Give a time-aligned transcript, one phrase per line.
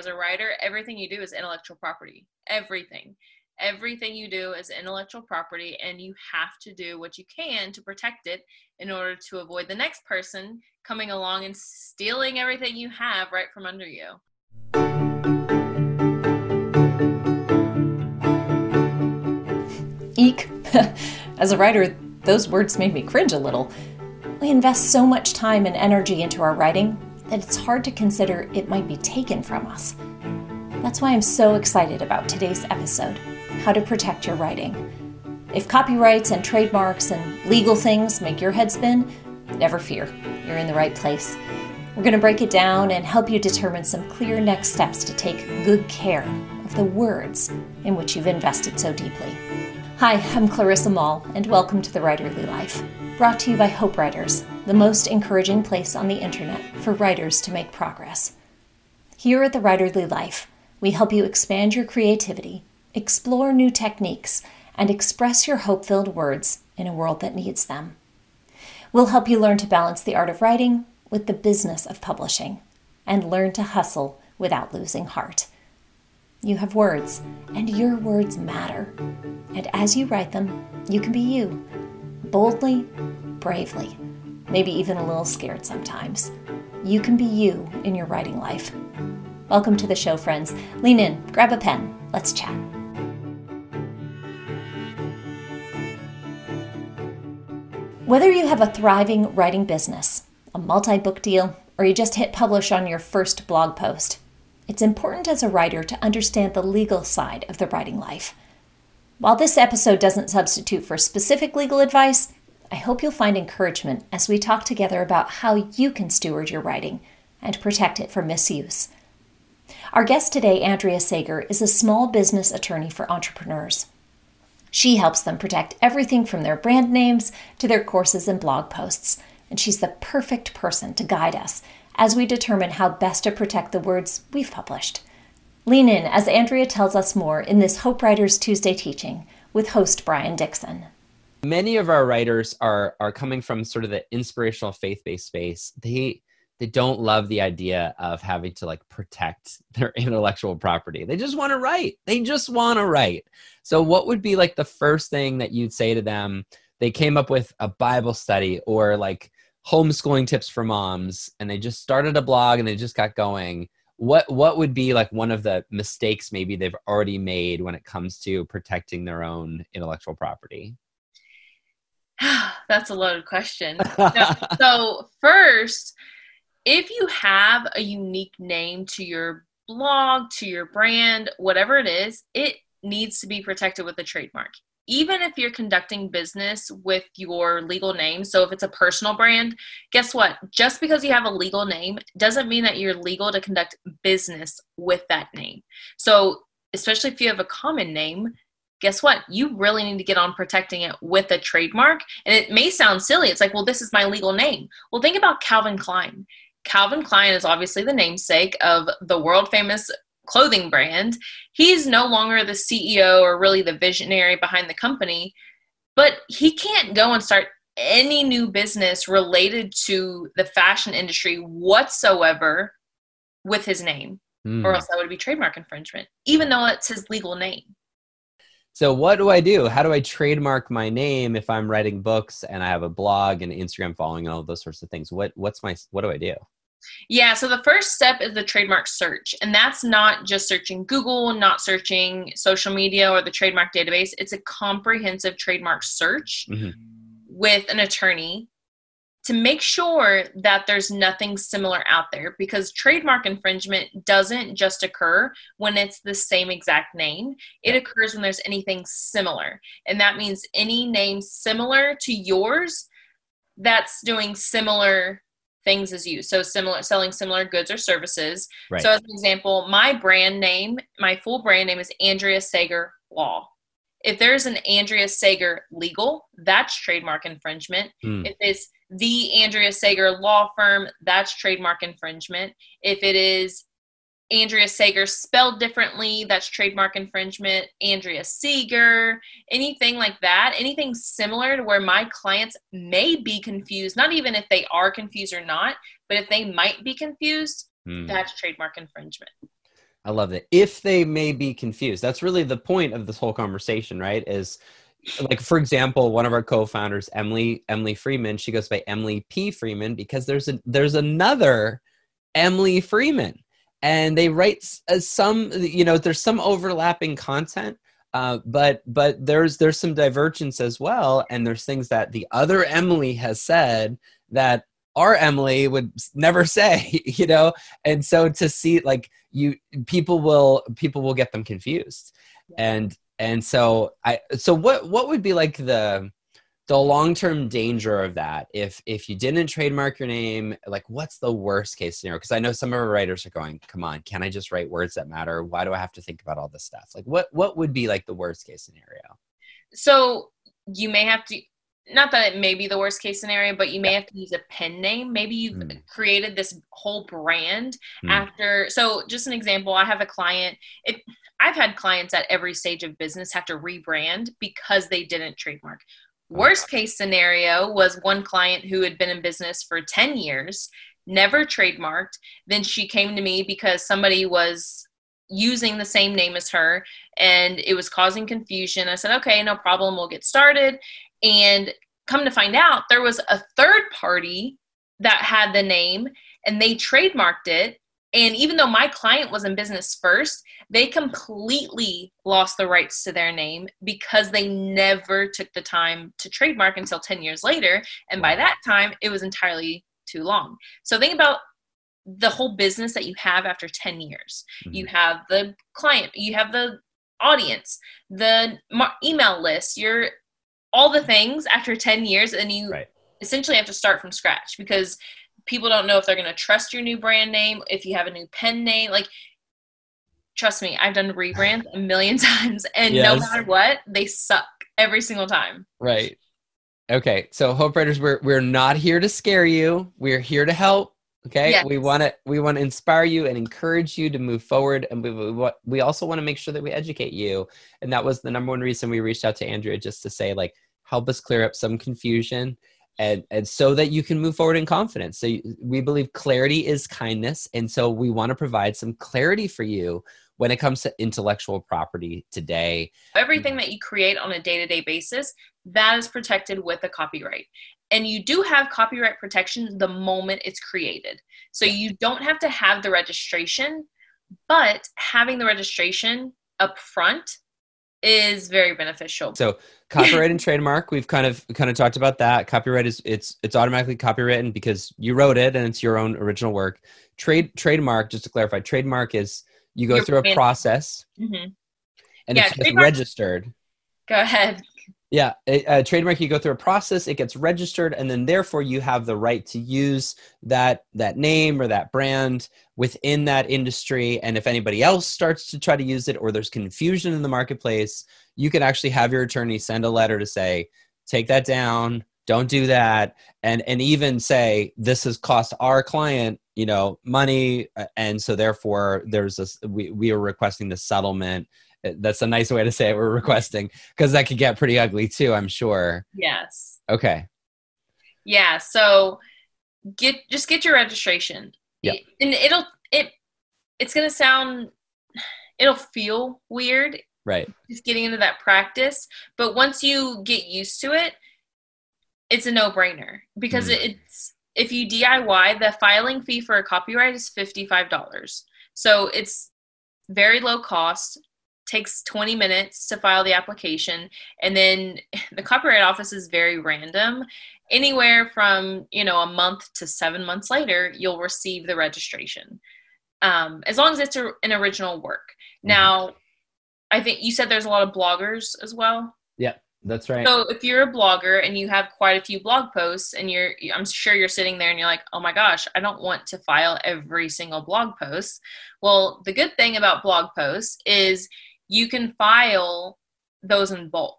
[0.00, 2.26] as a writer, everything you do is intellectual property.
[2.48, 3.14] Everything.
[3.60, 7.82] Everything you do is intellectual property, and you have to do what you can to
[7.82, 8.40] protect it
[8.78, 13.48] in order to avoid the next person coming along and stealing everything you have right
[13.52, 14.06] from under you.
[20.16, 20.48] Eek.
[21.38, 21.94] As a writer,
[22.24, 23.70] those words made me cringe a little.
[24.40, 26.96] We invest so much time and energy into our writing
[27.30, 29.94] that it's hard to consider it might be taken from us.
[30.82, 33.16] That's why I'm so excited about today's episode
[33.62, 35.46] How to Protect Your Writing.
[35.54, 39.10] If copyrights and trademarks and legal things make your head spin,
[39.56, 40.12] never fear,
[40.44, 41.36] you're in the right place.
[41.94, 45.14] We're going to break it down and help you determine some clear next steps to
[45.14, 46.24] take good care
[46.64, 47.48] of the words
[47.84, 49.36] in which you've invested so deeply.
[49.98, 52.82] Hi, I'm Clarissa Moll, and welcome to The Writerly Life,
[53.20, 57.42] brought to you by Hope Writers, the most encouraging place on the internet for writers
[57.42, 58.32] to make progress.
[59.14, 62.62] Here at The Writerly Life, we help you expand your creativity,
[62.94, 64.42] explore new techniques,
[64.74, 67.94] and express your hope filled words in a world that needs them.
[68.90, 72.62] We'll help you learn to balance the art of writing with the business of publishing
[73.06, 75.46] and learn to hustle without losing heart.
[76.40, 77.20] You have words,
[77.54, 78.94] and your words matter.
[79.54, 81.62] And as you write them, you can be you
[82.24, 82.82] boldly,
[83.40, 83.96] bravely,
[84.48, 86.30] maybe even a little scared sometimes.
[86.84, 88.72] You can be you in your writing life.
[89.48, 90.54] Welcome to the show, friends.
[90.76, 92.54] Lean in, grab a pen, let's chat.
[98.06, 100.24] Whether you have a thriving writing business,
[100.54, 104.18] a multi book deal, or you just hit publish on your first blog post,
[104.68, 108.34] it's important as a writer to understand the legal side of the writing life.
[109.20, 112.32] While this episode doesn't substitute for specific legal advice,
[112.72, 116.62] I hope you'll find encouragement as we talk together about how you can steward your
[116.62, 117.00] writing
[117.42, 118.88] and protect it from misuse.
[119.92, 123.88] Our guest today, Andrea Sager, is a small business attorney for entrepreneurs.
[124.70, 129.18] She helps them protect everything from their brand names to their courses and blog posts,
[129.50, 131.62] and she's the perfect person to guide us
[131.96, 135.02] as we determine how best to protect the words we've published.
[135.66, 140.04] Lean in as Andrea tells us more in this Hope Writers Tuesday teaching with host
[140.06, 140.86] Brian Dixon.
[141.44, 145.72] Many of our writers are are coming from sort of the inspirational faith-based space.
[145.80, 146.22] They
[146.60, 151.04] they don't love the idea of having to like protect their intellectual property.
[151.04, 151.96] They just want to write.
[152.06, 153.26] They just want to write.
[153.62, 156.44] So what would be like the first thing that you'd say to them?
[156.78, 159.30] They came up with a Bible study or like
[159.66, 163.68] homeschooling tips for moms and they just started a blog and they just got going
[164.00, 167.84] what what would be like one of the mistakes maybe they've already made when it
[167.84, 170.74] comes to protecting their own intellectual property?
[172.68, 173.78] That's a loaded question.
[173.98, 175.94] No, so first
[176.64, 182.24] if you have a unique name to your blog to your brand whatever it is
[182.32, 184.52] it needs to be protected with a trademark
[184.90, 189.56] even if you're conducting business with your legal name, so if it's a personal brand,
[189.92, 190.36] guess what?
[190.50, 194.60] Just because you have a legal name doesn't mean that you're legal to conduct business
[194.76, 195.62] with that name.
[195.96, 196.40] So,
[196.74, 198.34] especially if you have a common name,
[198.80, 199.22] guess what?
[199.28, 202.00] You really need to get on protecting it with a trademark.
[202.26, 203.28] And it may sound silly.
[203.28, 204.68] It's like, well, this is my legal name.
[204.90, 206.26] Well, think about Calvin Klein.
[206.64, 209.88] Calvin Klein is obviously the namesake of the world famous
[210.30, 211.16] clothing brand.
[211.52, 215.34] He's no longer the CEO or really the visionary behind the company,
[215.96, 222.72] but he can't go and start any new business related to the fashion industry whatsoever
[223.44, 224.64] with his name, mm.
[224.64, 227.62] or else that would be trademark infringement, even though it's his legal name.
[228.72, 229.66] So, what do I do?
[229.66, 233.42] How do I trademark my name if I'm writing books and I have a blog
[233.42, 235.10] and Instagram following and all those sorts of things?
[235.10, 236.34] What what's my what do I do?
[237.08, 239.34] Yeah, so the first step is the trademark search.
[239.42, 244.10] And that's not just searching Google, not searching social media or the trademark database.
[244.18, 246.70] It's a comprehensive trademark search mm-hmm.
[247.28, 248.48] with an attorney
[249.22, 255.30] to make sure that there's nothing similar out there because trademark infringement doesn't just occur
[255.58, 257.34] when it's the same exact name.
[257.62, 259.60] It occurs when there's anything similar.
[259.86, 262.88] And that means any name similar to yours
[263.58, 265.22] that's doing similar
[265.64, 266.22] things as you.
[266.22, 268.48] So similar selling similar goods or services.
[268.70, 268.80] Right.
[268.80, 273.48] So as an example, my brand name, my full brand name is Andrea Sager Law.
[274.02, 277.90] If there's an Andrea Sager legal, that's trademark infringement.
[278.04, 278.26] Mm.
[278.26, 282.52] If it's the Andrea Sager law firm, that's trademark infringement.
[282.82, 283.64] If it is
[284.30, 287.66] Andrea Sager spelled differently, that's trademark infringement.
[287.82, 294.12] Andrea Seeger, anything like that, anything similar to where my clients may be confused, not
[294.12, 295.76] even if they are confused or not,
[296.08, 298.06] but if they might be confused, hmm.
[298.06, 299.30] that's trademark infringement.
[300.04, 300.46] I love it.
[300.50, 304.24] If they may be confused, that's really the point of this whole conversation, right?
[304.26, 304.58] Is
[305.20, 309.50] like for example, one of our co-founders, Emily Emily Freeman, she goes by Emily P.
[309.50, 311.80] Freeman because there's a there's another
[312.34, 313.38] Emily Freeman,
[313.82, 317.76] and they write uh, some you know there's some overlapping content.
[318.12, 322.64] Uh, but but there's there's some divergence as well, and there's things that the other
[322.64, 323.96] Emily has said
[324.30, 324.64] that
[324.96, 327.52] our Emily would never say, you know,
[327.84, 329.54] and so to see like you
[329.86, 332.12] people will people will get them confused,
[332.58, 336.10] and and so I so what what would be like the
[336.70, 341.32] the long-term danger of that if if you didn't trademark your name like what's the
[341.32, 344.22] worst case scenario because i know some of our writers are going come on can
[344.22, 346.62] i just write words that matter why do i have to think about all this
[346.62, 349.02] stuff like what what would be like the worst case scenario
[349.74, 350.30] so
[350.72, 351.40] you may have to
[351.92, 354.30] not that it may be the worst case scenario, but you may have to use
[354.30, 355.12] a pen name.
[355.12, 355.84] Maybe you've mm.
[355.88, 358.10] created this whole brand mm.
[358.10, 358.66] after.
[358.68, 360.56] So, just an example, I have a client.
[360.84, 361.00] It,
[361.40, 365.80] I've had clients at every stage of business have to rebrand because they didn't trademark.
[366.30, 370.70] Worst case scenario was one client who had been in business for 10 years,
[371.04, 372.18] never trademarked.
[372.46, 374.86] Then she came to me because somebody was
[375.28, 376.84] using the same name as her
[377.18, 378.88] and it was causing confusion.
[378.88, 380.78] I said, okay, no problem, we'll get started.
[381.20, 381.74] And
[382.06, 384.56] come to find out, there was a third party
[385.00, 386.08] that had the name
[386.46, 387.79] and they trademarked it.
[388.12, 393.12] And even though my client was in business first, they completely lost the rights to
[393.12, 397.82] their name because they never took the time to trademark until 10 years later.
[398.10, 400.56] And by that time, it was entirely too long.
[400.82, 401.38] So think about
[402.06, 404.44] the whole business that you have after 10 years.
[404.66, 404.74] Mm-hmm.
[404.74, 406.78] You have the client, you have the
[407.20, 407.78] audience,
[408.08, 408.58] the
[409.04, 410.08] email list, your
[410.72, 412.86] all the things after 10 years and you right.
[413.20, 414.96] essentially have to start from scratch because
[415.50, 418.06] people don't know if they're going to trust your new brand name if you have
[418.06, 419.08] a new pen name like
[420.36, 423.04] trust me i've done rebrands a million times and yes.
[423.04, 424.46] no matter what they suck
[424.80, 425.66] every single time.
[425.78, 426.16] Right.
[426.90, 429.92] Okay so hope writers we're, we're not here to scare you.
[429.98, 430.94] We're here to help
[431.26, 431.50] okay?
[431.50, 431.66] Yes.
[431.66, 435.02] we want to we want to inspire you and encourage you to move forward and
[435.02, 437.46] we, we, we also want to make sure that we educate you.
[437.82, 440.32] And that was the number one reason we reached out to andrea just to say
[440.32, 440.54] like
[440.84, 442.56] help us clear up some confusion
[442.98, 445.18] and and so that you can move forward in confidence.
[445.18, 445.28] So
[445.62, 447.48] we believe clarity is kindness.
[447.54, 450.02] And so we want to provide some clarity for you
[450.36, 452.90] when it comes to intellectual property today.
[453.14, 453.58] Everything mm-hmm.
[453.58, 455.34] that you create on a day-to-day basis
[455.66, 457.46] that is protected with a copyright.
[457.90, 461.20] And you do have copyright protection the moment it's created.
[461.52, 463.86] So you don't have to have the registration,
[464.48, 467.28] but having the registration up front
[468.02, 469.34] is very beneficial.
[469.34, 469.58] So
[469.88, 472.46] copyright and trademark, we've kind of kind of talked about that.
[472.46, 476.52] Copyright is it's it's automatically copywritten because you wrote it and it's your own original
[476.52, 476.80] work.
[477.16, 479.42] Trade trademark, just to clarify, trademark is
[479.74, 481.50] you go through a process mm-hmm.
[482.26, 483.52] and yeah, it's registered.
[484.08, 484.62] Go ahead.
[485.10, 488.62] Yeah, a, a, trademark you go through a process, it gets registered, and then therefore
[488.62, 490.14] you have the right to use
[490.44, 494.20] that that name or that brand within that industry.
[494.22, 497.28] And if anybody else starts to try to use it, or there's confusion in the
[497.28, 498.04] marketplace,
[498.36, 500.68] you can actually have your attorney send a letter to say,
[501.08, 506.38] take that down, don't do that, and and even say this has cost our client,
[506.54, 507.66] you know, money,
[507.96, 511.48] and so therefore there's a we we are requesting the settlement
[511.82, 512.96] that's a nice way to say it.
[512.96, 515.32] We're requesting because that could get pretty ugly too.
[515.32, 516.04] I'm sure.
[516.14, 516.80] Yes.
[516.88, 517.26] Okay.
[518.24, 518.58] Yeah.
[518.58, 519.18] So
[519.96, 521.52] get just get your registration.
[521.82, 521.94] Yeah.
[522.20, 523.10] And it'll it
[523.78, 524.70] it's gonna sound
[525.58, 527.00] it'll feel weird.
[527.24, 527.50] Right.
[527.70, 529.06] Just getting into that practice,
[529.36, 531.14] but once you get used to it,
[532.30, 533.76] it's a no brainer because mm.
[533.78, 538.44] it's if you DIY the filing fee for a copyright is fifty five dollars.
[538.74, 539.50] So it's
[540.08, 541.20] very low cost
[541.70, 544.10] takes 20 minutes to file the application
[544.42, 544.98] and then
[545.32, 547.24] the copyright office is very random
[547.70, 552.60] anywhere from you know a month to seven months later you'll receive the registration
[553.22, 555.68] um, as long as it's a, an original work mm-hmm.
[555.68, 556.10] now
[556.90, 560.26] i think you said there's a lot of bloggers as well yeah that's right.
[560.26, 563.52] So if you're a blogger and you have quite a few blog posts and you're
[563.74, 566.38] I'm sure you're sitting there and you're like, "Oh my gosh, I don't want to
[566.40, 568.42] file every single blog post."
[568.82, 571.30] Well, the good thing about blog posts is
[571.70, 572.98] you can file
[573.42, 574.18] those in bulk.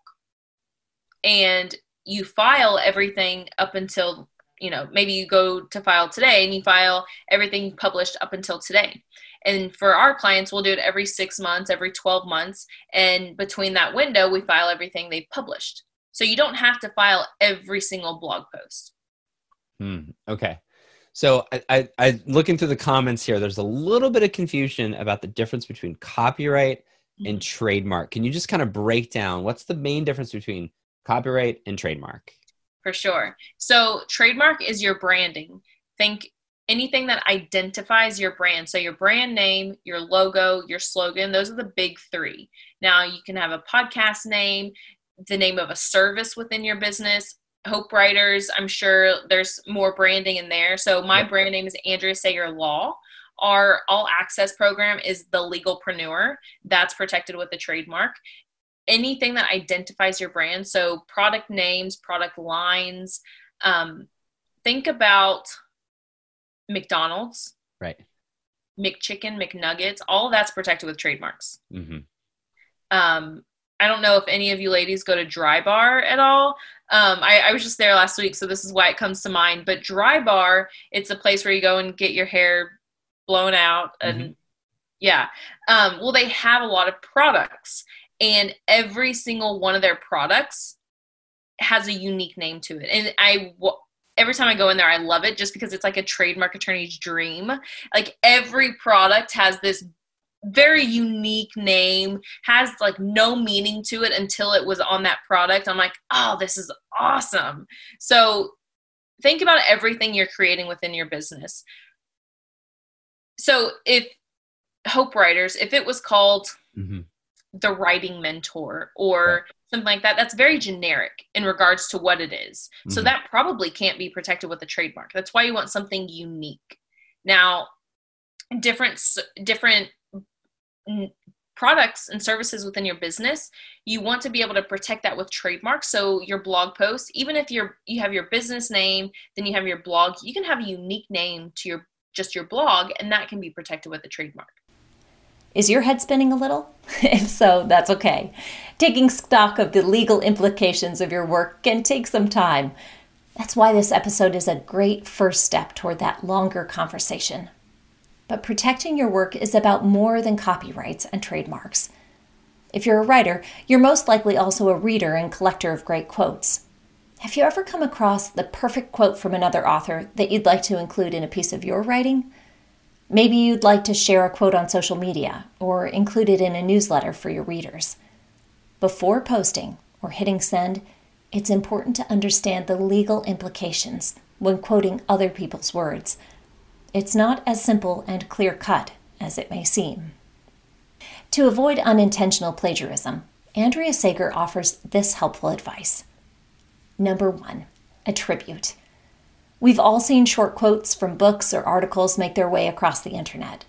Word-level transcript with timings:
And 1.24 1.76
you 2.06 2.24
file 2.24 2.80
everything 2.80 3.50
up 3.60 3.76
until, 3.76 4.30
you 4.60 4.72
know, 4.72 4.88
maybe 4.92 5.12
you 5.12 5.28
go 5.28 5.62
to 5.66 5.82
file 5.82 6.10
today 6.10 6.46
and 6.46 6.56
you 6.56 6.64
file 6.64 7.06
everything 7.30 7.76
published 7.76 8.18
up 8.22 8.34
until 8.34 8.58
today. 8.58 9.04
And 9.46 9.76
for 9.76 9.94
our 9.94 10.16
clients, 10.16 10.52
we'll 10.52 10.64
do 10.64 10.72
it 10.72 10.80
every 10.80 11.06
six 11.06 11.40
months, 11.40 11.70
every 11.70 11.92
12 11.92 12.26
months. 12.26 12.66
And 12.94 13.36
between 13.36 13.74
that 13.74 13.94
window, 13.94 14.32
we 14.32 14.42
file 14.42 14.70
everything 14.70 15.10
they've 15.10 15.30
published. 15.32 15.84
So 16.14 16.24
you 16.24 16.38
don't 16.38 16.56
have 16.56 16.80
to 16.80 16.90
file 16.90 17.28
every 17.42 17.82
single 17.82 18.18
blog 18.20 18.46
post. 18.56 18.94
Hmm. 19.80 20.12
Okay. 20.28 20.58
So 21.14 21.46
I, 21.52 21.64
I, 21.70 21.90
I 22.00 22.22
looking 22.26 22.58
through 22.58 22.70
the 22.70 22.76
comments 22.78 23.26
here, 23.26 23.40
there's 23.40 23.58
a 23.58 23.64
little 23.64 24.10
bit 24.10 24.24
of 24.24 24.32
confusion 24.32 24.94
about 24.94 25.22
the 25.22 25.28
difference 25.28 25.66
between 25.66 25.96
copyright 25.96 26.86
and 27.26 27.42
trademark. 27.42 28.12
Can 28.12 28.24
you 28.24 28.32
just 28.32 28.48
kind 28.48 28.62
of 28.62 28.74
break 28.74 29.12
down 29.12 29.44
what's 29.44 29.64
the 29.64 29.76
main 29.76 30.04
difference 30.04 30.32
between 30.32 30.70
copyright 31.06 31.62
and 31.66 31.78
trademark? 31.78 32.32
For 32.84 32.94
sure. 32.94 33.38
So 33.58 34.02
trademark 34.10 34.64
is 34.68 34.82
your 34.82 35.00
branding. 35.00 35.62
Think 35.98 36.28
anything 36.68 37.08
that 37.08 37.26
identifies 37.28 38.20
your 38.20 38.36
brand. 38.36 38.68
So 38.68 38.78
your 38.78 38.94
brand 38.94 39.36
name, 39.36 39.76
your 39.84 40.00
logo, 40.00 40.64
your 40.68 40.80
slogan, 40.80 41.32
those 41.32 41.52
are 41.52 41.56
the 41.56 41.72
big 41.76 41.98
three. 42.12 42.50
Now 42.82 43.04
you 43.04 43.20
can 43.26 43.36
have 43.36 43.52
a 43.52 43.64
podcast 43.72 44.26
name, 44.26 44.72
the 45.28 45.38
name 45.38 45.60
of 45.60 45.70
a 45.70 45.76
service 45.76 46.38
within 46.38 46.64
your 46.64 46.78
business. 46.78 47.36
Hope 47.68 47.94
Writers, 47.94 48.50
I'm 48.58 48.68
sure 48.68 49.28
there's 49.30 49.60
more 49.68 49.94
branding 49.94 50.38
in 50.38 50.50
there. 50.50 50.78
So 50.78 51.04
my 51.04 51.20
yep. 51.20 51.30
brand 51.30 51.52
name 51.52 51.68
is 51.68 51.76
Andrea 51.86 52.16
Sager 52.16 52.50
Law. 52.50 52.96
Our 53.42 53.82
all 53.88 54.08
access 54.08 54.56
program 54.56 55.00
is 55.04 55.26
the 55.32 55.40
Legalpreneur. 55.40 56.36
That's 56.64 56.94
protected 56.94 57.36
with 57.36 57.50
a 57.52 57.58
trademark. 57.58 58.16
Anything 58.88 59.34
that 59.36 59.52
identifies 59.52 60.20
your 60.20 60.30
brand, 60.30 60.68
so 60.68 61.04
product 61.08 61.50
names, 61.50 61.96
product 61.96 62.38
lines. 62.38 63.22
Um, 63.64 64.08
think 64.64 64.88
about 64.88 65.48
McDonald's, 66.70 67.56
right? 67.80 67.98
McChicken, 68.80 69.38
McNuggets, 69.38 70.00
all 70.08 70.30
that's 70.30 70.52
protected 70.52 70.88
with 70.88 70.98
trademarks. 70.98 71.60
Mm-hmm. 71.74 72.00
Um, 72.90 73.44
I 73.80 73.88
don't 73.88 74.02
know 74.02 74.18
if 74.18 74.26
any 74.28 74.52
of 74.52 74.60
you 74.60 74.70
ladies 74.70 75.04
go 75.04 75.16
to 75.16 75.26
Dry 75.26 75.62
Bar 75.62 76.02
at 76.02 76.20
all. 76.20 76.50
Um, 76.92 77.20
I, 77.22 77.40
I, 77.40 77.54
was 77.54 77.64
just 77.64 77.78
there 77.78 77.96
last 77.96 78.18
week, 78.18 78.36
so 78.36 78.46
this 78.46 78.66
is 78.66 78.74
why 78.74 78.90
it 78.90 78.98
comes 78.98 79.22
to 79.22 79.30
mind. 79.30 79.66
But 79.66 79.82
Dry 79.82 80.20
Bar, 80.20 80.70
it's 80.92 81.10
a 81.10 81.16
place 81.16 81.44
where 81.44 81.54
you 81.54 81.62
go 81.62 81.80
and 81.80 81.98
get 81.98 82.12
your 82.12 82.26
hair 82.26 82.80
blown 83.28 83.54
out, 83.54 83.92
and 84.02 84.22
mm-hmm. 84.22 84.32
yeah. 85.00 85.28
Um, 85.68 86.00
well, 86.02 86.12
they 86.12 86.30
have 86.30 86.62
a 86.62 86.68
lot 86.68 86.88
of 86.88 87.02
products, 87.02 87.84
and 88.20 88.54
every 88.68 89.14
single 89.14 89.60
one 89.60 89.76
of 89.76 89.82
their 89.82 89.96
products 89.96 90.78
has 91.60 91.88
a 91.88 91.94
unique 91.94 92.38
name 92.38 92.60
to 92.62 92.78
it. 92.80 92.88
And 92.92 93.14
I 93.18 93.54
every 94.18 94.34
time 94.34 94.48
I 94.48 94.56
go 94.56 94.70
in 94.70 94.78
there, 94.78 94.90
I 94.90 94.98
love 94.98 95.24
it 95.24 95.38
just 95.38 95.54
because 95.54 95.74
it's 95.74 95.84
like 95.84 95.98
a 95.98 96.04
trademark 96.04 96.56
attorney's 96.56 96.98
dream. 96.98 97.52
Like 97.94 98.18
every 98.24 98.74
product 98.76 99.34
has 99.34 99.60
this 99.62 99.84
very 100.46 100.84
unique 100.84 101.56
name, 101.56 102.20
has 102.44 102.72
like 102.82 103.00
no 103.00 103.36
meaning 103.36 103.84
to 103.88 104.04
it 104.04 104.12
until 104.12 104.54
it 104.54 104.66
was 104.66 104.80
on 104.80 105.04
that 105.04 105.20
product. 105.28 105.68
I'm 105.68 105.78
like, 105.78 105.94
oh, 106.12 106.38
this 106.40 106.58
is 106.58 106.72
awesome. 107.00 107.66
So 108.00 108.52
think 109.22 109.42
about 109.42 109.62
everything 109.68 110.14
you're 110.14 110.28
creating 110.28 110.68
within 110.68 110.94
your 110.94 111.06
business. 111.08 111.64
So 113.38 113.72
if 113.86 114.08
Hope 114.88 115.16
Writers, 115.16 115.56
if 115.56 115.74
it 115.74 115.86
was 115.86 116.02
called 116.02 116.48
mm-hmm. 116.78 117.02
the 117.54 117.74
writing 117.74 118.22
mentor 118.22 118.92
or 118.96 119.46
something 119.70 119.86
like 119.86 120.04
that 120.04 120.18
that's 120.18 120.34
very 120.34 120.60
generic 120.60 121.12
in 121.34 121.44
regards 121.44 121.88
to 121.90 121.98
what 121.98 122.22
it 122.22 122.34
is. 122.34 122.70
Mm-hmm. 122.82 122.92
so 122.92 123.02
that 123.02 123.28
probably 123.30 123.70
can't 123.70 123.98
be 123.98 124.10
protected 124.10 124.50
with 124.50 124.62
a 124.62 124.66
trademark 124.66 125.12
that's 125.14 125.34
why 125.34 125.44
you 125.44 125.54
want 125.54 125.70
something 125.70 126.08
unique 126.10 126.78
now 127.26 127.68
different 128.60 129.02
different 129.44 129.90
products 131.56 132.10
and 132.10 132.22
services 132.22 132.66
within 132.66 132.86
your 132.86 132.96
business 132.96 133.50
you 133.86 134.02
want 134.02 134.22
to 134.22 134.30
be 134.30 134.42
able 134.42 134.56
to 134.56 134.64
protect 134.64 135.04
that 135.04 135.16
with 135.16 135.30
trademarks 135.30 135.90
so 135.90 136.22
your 136.22 136.42
blog 136.42 136.76
post 136.76 137.12
even 137.14 137.36
if 137.36 137.52
you're 137.52 137.78
you 137.86 138.02
have 138.02 138.14
your 138.14 138.28
business 138.32 138.72
name 138.72 139.10
then 139.36 139.46
you 139.46 139.54
have 139.54 139.68
your 139.68 139.82
blog 139.84 140.16
you 140.24 140.34
can 140.34 140.44
have 140.44 140.60
a 140.60 140.68
unique 140.68 141.06
name 141.10 141.52
to 141.56 141.70
your 141.70 141.88
just 142.14 142.36
your 142.36 142.46
blog 142.46 142.92
and 143.00 143.12
that 143.12 143.28
can 143.28 143.40
be 143.40 143.50
protected 143.50 143.90
with 143.90 144.04
a 144.04 144.08
trademark 144.08 144.62
is 145.54 145.70
your 145.70 145.82
head 145.82 146.02
spinning 146.02 146.32
a 146.32 146.36
little? 146.36 146.74
if 147.04 147.28
so, 147.28 147.66
that's 147.68 147.90
okay. 147.90 148.32
Taking 148.78 149.10
stock 149.10 149.60
of 149.60 149.74
the 149.74 149.82
legal 149.82 150.22
implications 150.22 151.02
of 151.02 151.12
your 151.12 151.26
work 151.26 151.62
can 151.64 151.84
take 151.84 152.08
some 152.08 152.30
time. 152.30 152.72
That's 153.38 153.56
why 153.56 153.74
this 153.74 153.92
episode 153.92 154.36
is 154.36 154.48
a 154.48 154.56
great 154.56 155.08
first 155.08 155.44
step 155.44 155.76
toward 155.76 156.00
that 156.00 156.24
longer 156.24 156.64
conversation. 156.64 157.50
But 158.28 158.44
protecting 158.44 158.98
your 158.98 159.10
work 159.10 159.36
is 159.36 159.54
about 159.54 159.86
more 159.86 160.22
than 160.22 160.38
copyrights 160.38 161.06
and 161.06 161.22
trademarks. 161.22 161.90
If 162.74 162.86
you're 162.86 163.00
a 163.00 163.06
writer, 163.06 163.44
you're 163.68 163.80
most 163.80 164.08
likely 164.08 164.38
also 164.38 164.70
a 164.70 164.76
reader 164.76 165.16
and 165.16 165.32
collector 165.32 165.74
of 165.74 165.84
great 165.84 166.08
quotes. 166.08 166.62
Have 167.22 167.36
you 167.36 167.44
ever 167.44 167.62
come 167.62 167.84
across 167.84 168.30
the 168.30 168.44
perfect 168.44 168.92
quote 168.92 169.16
from 169.16 169.36
another 169.36 169.68
author 169.68 170.10
that 170.16 170.32
you'd 170.32 170.48
like 170.48 170.64
to 170.64 170.80
include 170.80 171.14
in 171.14 171.24
a 171.24 171.28
piece 171.28 171.54
of 171.54 171.64
your 171.64 171.84
writing? 171.84 172.32
Maybe 173.12 173.36
you'd 173.36 173.64
like 173.64 173.84
to 173.84 173.94
share 173.94 174.26
a 174.26 174.30
quote 174.32 174.56
on 174.56 174.70
social 174.70 174.96
media 174.96 175.46
or 175.60 175.86
include 175.86 176.30
it 176.30 176.42
in 176.42 176.56
a 176.56 176.64
newsletter 176.64 177.14
for 177.14 177.30
your 177.30 177.44
readers. 177.44 177.98
Before 178.80 179.22
posting 179.22 179.78
or 180.02 180.10
hitting 180.10 180.42
send, 180.42 180.82
it's 181.32 181.52
important 181.52 181.96
to 181.98 182.12
understand 182.12 182.66
the 182.66 182.76
legal 182.76 183.24
implications 183.26 184.16
when 184.40 184.58
quoting 184.58 185.02
other 185.08 185.30
people's 185.30 185.76
words. 185.76 186.18
It's 186.92 187.14
not 187.14 187.44
as 187.46 187.64
simple 187.64 188.04
and 188.08 188.30
clear 188.30 188.56
cut 188.56 188.94
as 189.20 189.38
it 189.38 189.52
may 189.52 189.64
seem. 189.64 190.14
To 191.30 191.46
avoid 191.46 191.78
unintentional 191.78 192.52
plagiarism, 192.52 193.26
Andrea 193.54 193.94
Sager 193.94 194.34
offers 194.34 194.78
this 194.78 195.14
helpful 195.14 195.50
advice. 195.50 196.04
Number 197.02 197.32
one, 197.32 197.66
attribute. 198.06 198.76
We've 199.60 199.80
all 199.80 200.00
seen 200.00 200.28
short 200.28 200.54
quotes 200.54 200.94
from 200.94 201.18
books 201.18 201.52
or 201.52 201.64
articles 201.64 202.16
make 202.16 202.36
their 202.36 202.48
way 202.48 202.68
across 202.68 203.02
the 203.02 203.14
internet. 203.14 203.66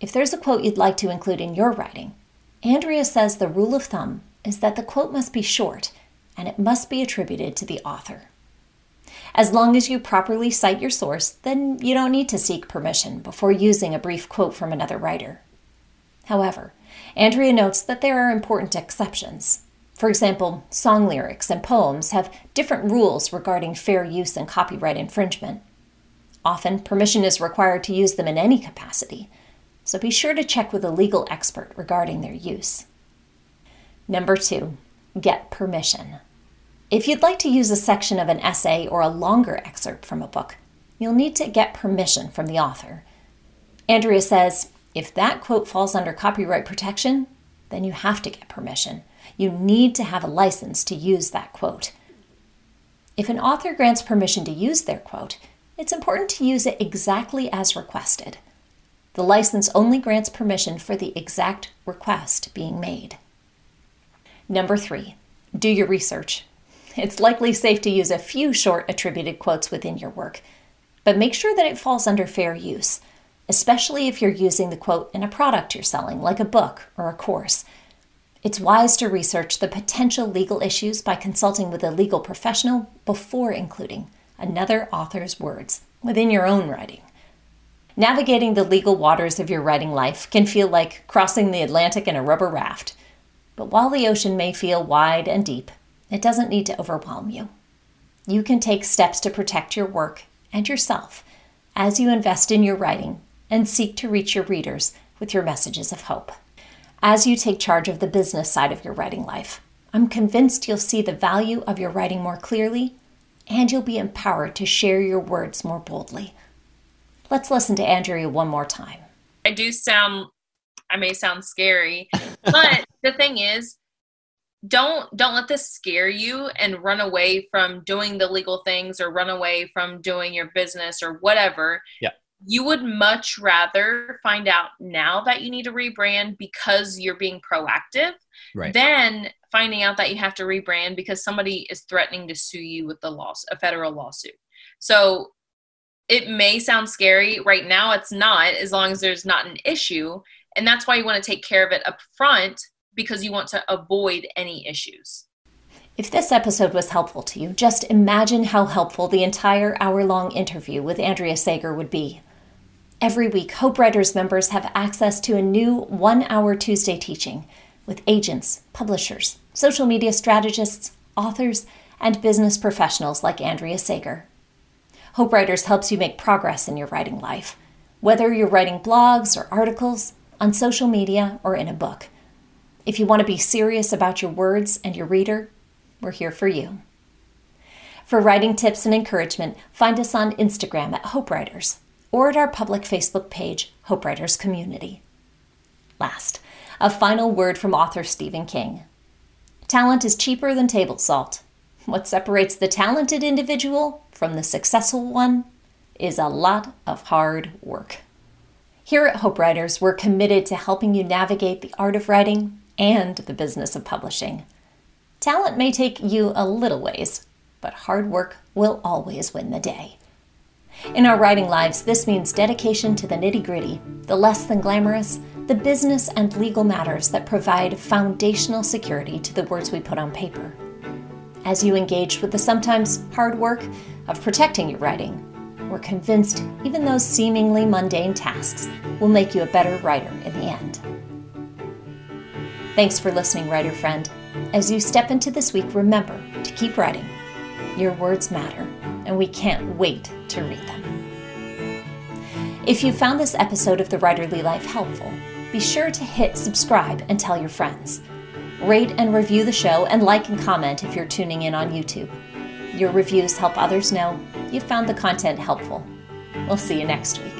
If 0.00 0.12
there's 0.12 0.32
a 0.32 0.38
quote 0.38 0.62
you'd 0.62 0.78
like 0.78 0.96
to 0.98 1.10
include 1.10 1.40
in 1.40 1.56
your 1.56 1.72
writing, 1.72 2.14
Andrea 2.62 3.04
says 3.04 3.38
the 3.38 3.48
rule 3.48 3.74
of 3.74 3.82
thumb 3.82 4.22
is 4.44 4.60
that 4.60 4.76
the 4.76 4.84
quote 4.84 5.12
must 5.12 5.32
be 5.32 5.42
short 5.42 5.90
and 6.36 6.46
it 6.46 6.56
must 6.56 6.88
be 6.88 7.02
attributed 7.02 7.56
to 7.56 7.66
the 7.66 7.80
author. 7.80 8.28
As 9.34 9.52
long 9.52 9.74
as 9.74 9.90
you 9.90 9.98
properly 9.98 10.48
cite 10.48 10.80
your 10.80 10.88
source, 10.88 11.30
then 11.30 11.80
you 11.80 11.94
don't 11.94 12.12
need 12.12 12.28
to 12.28 12.38
seek 12.38 12.68
permission 12.68 13.18
before 13.18 13.50
using 13.50 13.92
a 13.92 13.98
brief 13.98 14.28
quote 14.28 14.54
from 14.54 14.72
another 14.72 14.98
writer. 14.98 15.40
However, 16.26 16.72
Andrea 17.16 17.52
notes 17.52 17.82
that 17.82 18.02
there 18.02 18.24
are 18.24 18.30
important 18.30 18.76
exceptions. 18.76 19.62
For 20.02 20.08
example, 20.08 20.64
song 20.68 21.06
lyrics 21.06 21.48
and 21.48 21.62
poems 21.62 22.10
have 22.10 22.34
different 22.54 22.90
rules 22.90 23.32
regarding 23.32 23.76
fair 23.76 24.02
use 24.02 24.36
and 24.36 24.48
copyright 24.48 24.96
infringement. 24.96 25.62
Often, 26.44 26.80
permission 26.80 27.22
is 27.22 27.40
required 27.40 27.84
to 27.84 27.94
use 27.94 28.14
them 28.14 28.26
in 28.26 28.36
any 28.36 28.58
capacity, 28.58 29.30
so 29.84 30.00
be 30.00 30.10
sure 30.10 30.34
to 30.34 30.42
check 30.42 30.72
with 30.72 30.84
a 30.84 30.90
legal 30.90 31.24
expert 31.30 31.70
regarding 31.76 32.20
their 32.20 32.34
use. 32.34 32.86
Number 34.08 34.36
two, 34.36 34.76
get 35.20 35.52
permission. 35.52 36.16
If 36.90 37.06
you'd 37.06 37.22
like 37.22 37.38
to 37.38 37.48
use 37.48 37.70
a 37.70 37.76
section 37.76 38.18
of 38.18 38.28
an 38.28 38.40
essay 38.40 38.88
or 38.88 39.02
a 39.02 39.08
longer 39.08 39.62
excerpt 39.64 40.04
from 40.04 40.20
a 40.20 40.26
book, 40.26 40.56
you'll 40.98 41.14
need 41.14 41.36
to 41.36 41.46
get 41.46 41.74
permission 41.74 42.28
from 42.28 42.46
the 42.46 42.58
author. 42.58 43.04
Andrea 43.88 44.20
says 44.20 44.72
if 44.96 45.14
that 45.14 45.40
quote 45.40 45.68
falls 45.68 45.94
under 45.94 46.12
copyright 46.12 46.66
protection, 46.66 47.28
then 47.68 47.84
you 47.84 47.92
have 47.92 48.20
to 48.22 48.30
get 48.30 48.48
permission 48.48 49.04
you 49.36 49.50
need 49.50 49.94
to 49.96 50.04
have 50.04 50.24
a 50.24 50.28
license 50.28 50.84
to 50.84 50.94
use 50.94 51.30
that 51.30 51.52
quote. 51.52 51.92
If 53.16 53.28
an 53.28 53.38
author 53.38 53.74
grants 53.74 54.02
permission 54.02 54.44
to 54.46 54.50
use 54.50 54.82
their 54.82 54.98
quote, 54.98 55.38
it's 55.76 55.92
important 55.92 56.30
to 56.30 56.44
use 56.44 56.66
it 56.66 56.80
exactly 56.80 57.50
as 57.52 57.76
requested. 57.76 58.38
The 59.14 59.22
license 59.22 59.68
only 59.74 59.98
grants 59.98 60.30
permission 60.30 60.78
for 60.78 60.96
the 60.96 61.12
exact 61.16 61.72
request 61.84 62.54
being 62.54 62.80
made. 62.80 63.18
Number 64.48 64.76
three, 64.76 65.16
do 65.56 65.68
your 65.68 65.86
research. 65.86 66.44
It's 66.96 67.20
likely 67.20 67.52
safe 67.52 67.80
to 67.82 67.90
use 67.90 68.10
a 68.10 68.18
few 68.18 68.52
short 68.52 68.86
attributed 68.88 69.38
quotes 69.38 69.70
within 69.70 69.98
your 69.98 70.10
work, 70.10 70.40
but 71.04 71.18
make 71.18 71.34
sure 71.34 71.54
that 71.56 71.66
it 71.66 71.78
falls 71.78 72.06
under 72.06 72.26
fair 72.26 72.54
use, 72.54 73.00
especially 73.48 74.08
if 74.08 74.22
you're 74.22 74.30
using 74.30 74.70
the 74.70 74.76
quote 74.76 75.10
in 75.14 75.22
a 75.22 75.28
product 75.28 75.74
you're 75.74 75.84
selling, 75.84 76.22
like 76.22 76.40
a 76.40 76.44
book 76.44 76.82
or 76.96 77.08
a 77.08 77.14
course. 77.14 77.64
It's 78.42 78.58
wise 78.58 78.96
to 78.96 79.08
research 79.08 79.60
the 79.60 79.68
potential 79.68 80.26
legal 80.26 80.60
issues 80.62 81.00
by 81.00 81.14
consulting 81.14 81.70
with 81.70 81.84
a 81.84 81.92
legal 81.92 82.18
professional 82.18 82.90
before 83.06 83.52
including 83.52 84.10
another 84.36 84.88
author's 84.92 85.38
words 85.38 85.82
within 86.02 86.28
your 86.28 86.44
own 86.44 86.68
writing. 86.68 87.02
Navigating 87.96 88.54
the 88.54 88.64
legal 88.64 88.96
waters 88.96 89.38
of 89.38 89.48
your 89.48 89.62
writing 89.62 89.92
life 89.92 90.28
can 90.28 90.44
feel 90.44 90.66
like 90.66 91.06
crossing 91.06 91.52
the 91.52 91.62
Atlantic 91.62 92.08
in 92.08 92.16
a 92.16 92.22
rubber 92.22 92.48
raft. 92.48 92.96
But 93.54 93.66
while 93.66 93.90
the 93.90 94.08
ocean 94.08 94.36
may 94.36 94.52
feel 94.52 94.82
wide 94.82 95.28
and 95.28 95.46
deep, 95.46 95.70
it 96.10 96.20
doesn't 96.20 96.48
need 96.48 96.66
to 96.66 96.80
overwhelm 96.80 97.30
you. 97.30 97.48
You 98.26 98.42
can 98.42 98.58
take 98.58 98.82
steps 98.82 99.20
to 99.20 99.30
protect 99.30 99.76
your 99.76 99.86
work 99.86 100.24
and 100.52 100.68
yourself 100.68 101.22
as 101.76 102.00
you 102.00 102.10
invest 102.10 102.50
in 102.50 102.64
your 102.64 102.76
writing 102.76 103.20
and 103.48 103.68
seek 103.68 103.94
to 103.98 104.08
reach 104.08 104.34
your 104.34 104.44
readers 104.44 104.94
with 105.20 105.32
your 105.32 105.44
messages 105.44 105.92
of 105.92 106.02
hope. 106.02 106.32
As 107.04 107.26
you 107.26 107.34
take 107.36 107.58
charge 107.58 107.88
of 107.88 107.98
the 107.98 108.06
business 108.06 108.48
side 108.48 108.70
of 108.70 108.84
your 108.84 108.94
writing 108.94 109.24
life, 109.24 109.60
I'm 109.92 110.06
convinced 110.06 110.68
you'll 110.68 110.76
see 110.76 111.02
the 111.02 111.12
value 111.12 111.62
of 111.62 111.76
your 111.76 111.90
writing 111.90 112.20
more 112.20 112.36
clearly 112.36 112.94
and 113.48 113.72
you'll 113.72 113.82
be 113.82 113.98
empowered 113.98 114.54
to 114.54 114.66
share 114.66 115.00
your 115.00 115.18
words 115.18 115.64
more 115.64 115.80
boldly. 115.80 116.32
Let's 117.28 117.50
listen 117.50 117.74
to 117.76 117.82
Andrea 117.82 118.28
one 118.28 118.46
more 118.46 118.64
time. 118.64 119.00
I 119.44 119.50
do 119.50 119.72
sound, 119.72 120.26
I 120.90 120.96
may 120.96 121.12
sound 121.12 121.44
scary, 121.44 122.08
but 122.44 122.84
the 123.02 123.12
thing 123.14 123.38
is, 123.38 123.76
don't 124.68 125.14
don't 125.16 125.34
let 125.34 125.48
this 125.48 125.68
scare 125.68 126.08
you 126.08 126.46
and 126.50 126.84
run 126.84 127.00
away 127.00 127.48
from 127.50 127.82
doing 127.82 128.16
the 128.16 128.30
legal 128.30 128.62
things 128.64 129.00
or 129.00 129.10
run 129.10 129.28
away 129.28 129.68
from 129.72 130.00
doing 130.00 130.32
your 130.32 130.52
business 130.54 131.02
or 131.02 131.14
whatever. 131.14 131.82
Yeah. 132.00 132.10
You 132.44 132.64
would 132.64 132.82
much 132.82 133.38
rather 133.38 134.18
find 134.22 134.48
out 134.48 134.70
now 134.80 135.20
that 135.22 135.42
you 135.42 135.50
need 135.50 135.64
to 135.64 135.72
rebrand 135.72 136.38
because 136.38 136.98
you're 136.98 137.16
being 137.16 137.40
proactive 137.40 138.12
Right. 138.54 138.72
than 138.72 139.30
finding 139.50 139.82
out 139.82 139.96
that 139.98 140.10
you 140.10 140.16
have 140.16 140.34
to 140.34 140.44
rebrand 140.44 140.96
because 140.96 141.22
somebody 141.22 141.66
is 141.70 141.82
threatening 141.82 142.26
to 142.28 142.34
sue 142.34 142.60
you 142.60 142.86
with 142.86 143.00
the 143.00 143.10
loss 143.10 143.44
a 143.50 143.58
federal 143.58 143.92
lawsuit. 143.92 144.34
So 144.78 145.32
it 146.08 146.28
may 146.28 146.58
sound 146.58 146.88
scary 146.88 147.38
right 147.40 147.66
now 147.66 147.92
it's 147.92 148.10
not 148.10 148.54
as 148.54 148.72
long 148.72 148.90
as 148.90 149.00
there's 149.00 149.24
not 149.24 149.46
an 149.46 149.56
issue 149.64 150.20
and 150.56 150.66
that's 150.66 150.86
why 150.86 150.96
you 150.96 151.04
want 151.04 151.22
to 151.22 151.30
take 151.30 151.44
care 151.44 151.64
of 151.64 151.72
it 151.72 151.86
up 151.86 152.00
front 152.16 152.60
because 152.94 153.24
you 153.24 153.32
want 153.32 153.48
to 153.48 153.72
avoid 153.72 154.26
any 154.36 154.66
issues. 154.66 155.26
If 155.96 156.10
this 156.10 156.32
episode 156.32 156.74
was 156.74 156.90
helpful 156.90 157.22
to 157.22 157.40
you, 157.40 157.50
just 157.50 157.84
imagine 157.84 158.44
how 158.44 158.64
helpful 158.66 159.08
the 159.08 159.22
entire 159.22 159.76
hour 159.80 160.04
long 160.04 160.32
interview 160.32 160.82
with 160.82 160.98
Andrea 160.98 161.36
Sager 161.36 161.74
would 161.74 161.90
be. 161.90 162.20
Every 163.02 163.26
week, 163.26 163.50
Hope 163.54 163.80
Writers 163.80 164.14
members 164.14 164.50
have 164.50 164.70
access 164.76 165.18
to 165.22 165.36
a 165.36 165.42
new 165.42 165.74
one 165.74 166.22
hour 166.28 166.54
Tuesday 166.54 166.96
teaching 166.96 167.48
with 167.84 168.00
agents, 168.06 168.62
publishers, 168.72 169.40
social 169.52 169.86
media 169.86 170.12
strategists, 170.12 170.92
authors, 171.16 171.66
and 171.98 172.22
business 172.22 172.56
professionals 172.56 173.24
like 173.24 173.40
Andrea 173.40 173.76
Sager. 173.78 174.26
Hope 175.14 175.32
Writers 175.32 175.64
helps 175.64 175.90
you 175.90 175.98
make 175.98 176.16
progress 176.16 176.68
in 176.68 176.76
your 176.76 176.86
writing 176.86 177.18
life, 177.18 177.56
whether 178.00 178.32
you're 178.32 178.46
writing 178.46 178.78
blogs 178.78 179.36
or 179.36 179.52
articles, 179.52 180.12
on 180.40 180.52
social 180.52 180.86
media, 180.86 181.40
or 181.42 181.56
in 181.56 181.66
a 181.66 181.74
book. 181.74 182.06
If 182.86 183.00
you 183.00 183.06
want 183.06 183.18
to 183.18 183.26
be 183.26 183.36
serious 183.36 183.92
about 183.92 184.22
your 184.22 184.30
words 184.30 184.78
and 184.84 184.94
your 184.94 185.06
reader, 185.06 185.50
we're 186.00 186.12
here 186.12 186.30
for 186.30 186.46
you. 186.46 186.82
For 188.06 188.20
writing 188.20 188.54
tips 188.54 188.86
and 188.86 188.94
encouragement, 188.94 189.56
find 189.72 189.98
us 189.98 190.14
on 190.14 190.36
Instagram 190.36 190.92
at 190.92 191.06
Hope 191.06 191.32
Writers 191.32 191.80
or 192.12 192.28
at 192.28 192.36
our 192.36 192.46
public 192.46 192.82
Facebook 192.82 193.30
page, 193.30 193.72
Hope 193.84 194.04
Writers 194.04 194.36
Community. 194.36 195.02
Last, 195.98 196.40
a 196.80 196.90
final 196.90 197.30
word 197.30 197.56
from 197.56 197.74
author 197.74 198.04
Stephen 198.04 198.44
King. 198.44 198.82
Talent 199.66 200.04
is 200.04 200.14
cheaper 200.14 200.54
than 200.54 200.68
table 200.68 200.98
salt. 200.98 201.42
What 201.86 202.06
separates 202.06 202.54
the 202.54 202.68
talented 202.68 203.24
individual 203.24 204.06
from 204.12 204.34
the 204.34 204.42
successful 204.42 205.04
one 205.10 205.44
is 205.98 206.18
a 206.18 206.28
lot 206.28 206.74
of 206.86 207.04
hard 207.04 207.52
work. 207.62 207.98
Here 208.84 209.06
at 209.06 209.16
Hope 209.16 209.38
Writers, 209.38 209.80
we're 209.80 209.94
committed 209.94 210.44
to 210.46 210.56
helping 210.56 210.94
you 210.94 211.02
navigate 211.02 211.60
the 211.60 211.74
art 211.78 211.96
of 211.96 212.08
writing 212.08 212.60
and 212.78 213.16
the 213.16 213.32
business 213.32 213.74
of 213.74 213.84
publishing. 213.84 214.44
Talent 215.20 215.56
may 215.56 215.72
take 215.72 216.00
you 216.00 216.32
a 216.34 216.46
little 216.46 216.80
ways, 216.80 217.26
but 217.60 217.72
hard 217.72 218.10
work 218.10 218.36
will 218.54 218.80
always 218.84 219.32
win 219.32 219.50
the 219.50 219.60
day. 219.60 219.96
In 220.94 221.06
our 221.06 221.16
writing 221.16 221.48
lives, 221.48 221.82
this 221.82 222.06
means 222.06 222.32
dedication 222.32 222.94
to 222.96 223.06
the 223.06 223.14
nitty 223.14 223.44
gritty, 223.44 223.80
the 224.02 224.16
less 224.16 224.44
than 224.44 224.60
glamorous, 224.60 225.20
the 225.46 225.54
business 225.54 226.08
and 226.16 226.36
legal 226.36 226.64
matters 226.64 227.08
that 227.10 227.24
provide 227.24 227.78
foundational 227.78 228.62
security 228.62 229.18
to 229.20 229.32
the 229.32 229.44
words 229.44 229.70
we 229.70 229.80
put 229.80 229.96
on 229.96 230.10
paper. 230.10 230.52
As 231.44 231.64
you 231.64 231.76
engage 231.76 232.20
with 232.20 232.32
the 232.32 232.38
sometimes 232.38 233.04
hard 233.14 233.38
work 233.38 233.64
of 234.08 234.20
protecting 234.20 234.68
your 234.68 234.80
writing, 234.80 235.24
we're 235.70 235.78
convinced 235.78 236.44
even 236.64 236.84
those 236.84 237.06
seemingly 237.06 237.64
mundane 237.64 238.12
tasks 238.12 238.68
will 239.00 239.08
make 239.08 239.34
you 239.34 239.42
a 239.42 239.46
better 239.46 239.78
writer 239.78 240.10
in 240.24 240.32
the 240.34 240.46
end. 240.46 240.80
Thanks 242.74 242.98
for 242.98 243.12
listening, 243.12 243.48
writer 243.48 243.72
friend. 243.72 244.10
As 244.52 244.70
you 244.70 244.80
step 244.80 245.10
into 245.10 245.30
this 245.30 245.52
week, 245.52 245.74
remember 245.74 246.20
to 246.42 246.52
keep 246.52 246.76
writing. 246.76 247.08
Your 247.78 247.92
words 247.94 248.30
matter, 248.30 248.68
and 249.06 249.16
we 249.16 249.28
can't 249.28 249.76
wait 249.76 250.10
to 250.32 250.42
read 250.42 250.60
them. 250.66 251.02
If 252.66 252.84
you 252.84 252.92
found 252.92 253.18
this 253.18 253.34
episode 253.34 253.80
of 253.80 253.88
The 253.88 253.98
Writerly 253.98 254.42
Life 254.42 254.64
helpful, 254.64 255.12
be 255.50 255.58
sure 255.60 255.90
to 255.90 256.04
hit 256.04 256.38
subscribe 256.38 257.04
and 257.08 257.18
tell 257.18 257.36
your 257.36 257.48
friends. 257.48 258.02
Rate 258.62 258.92
and 258.98 259.12
review 259.12 259.44
the 259.44 259.52
show 259.52 259.86
and 259.86 260.02
like 260.02 260.28
and 260.28 260.38
comment 260.38 260.84
if 260.84 260.94
you're 260.94 261.04
tuning 261.04 261.42
in 261.42 261.54
on 261.54 261.70
YouTube. 261.70 262.08
Your 262.78 262.92
reviews 262.92 263.36
help 263.36 263.58
others 263.58 263.92
know 263.92 264.18
you 264.50 264.60
found 264.60 264.88
the 264.88 264.94
content 264.94 265.38
helpful. 265.38 265.84
We'll 266.46 266.56
see 266.56 266.80
you 266.80 266.86
next 266.86 267.18
week. 267.22 267.31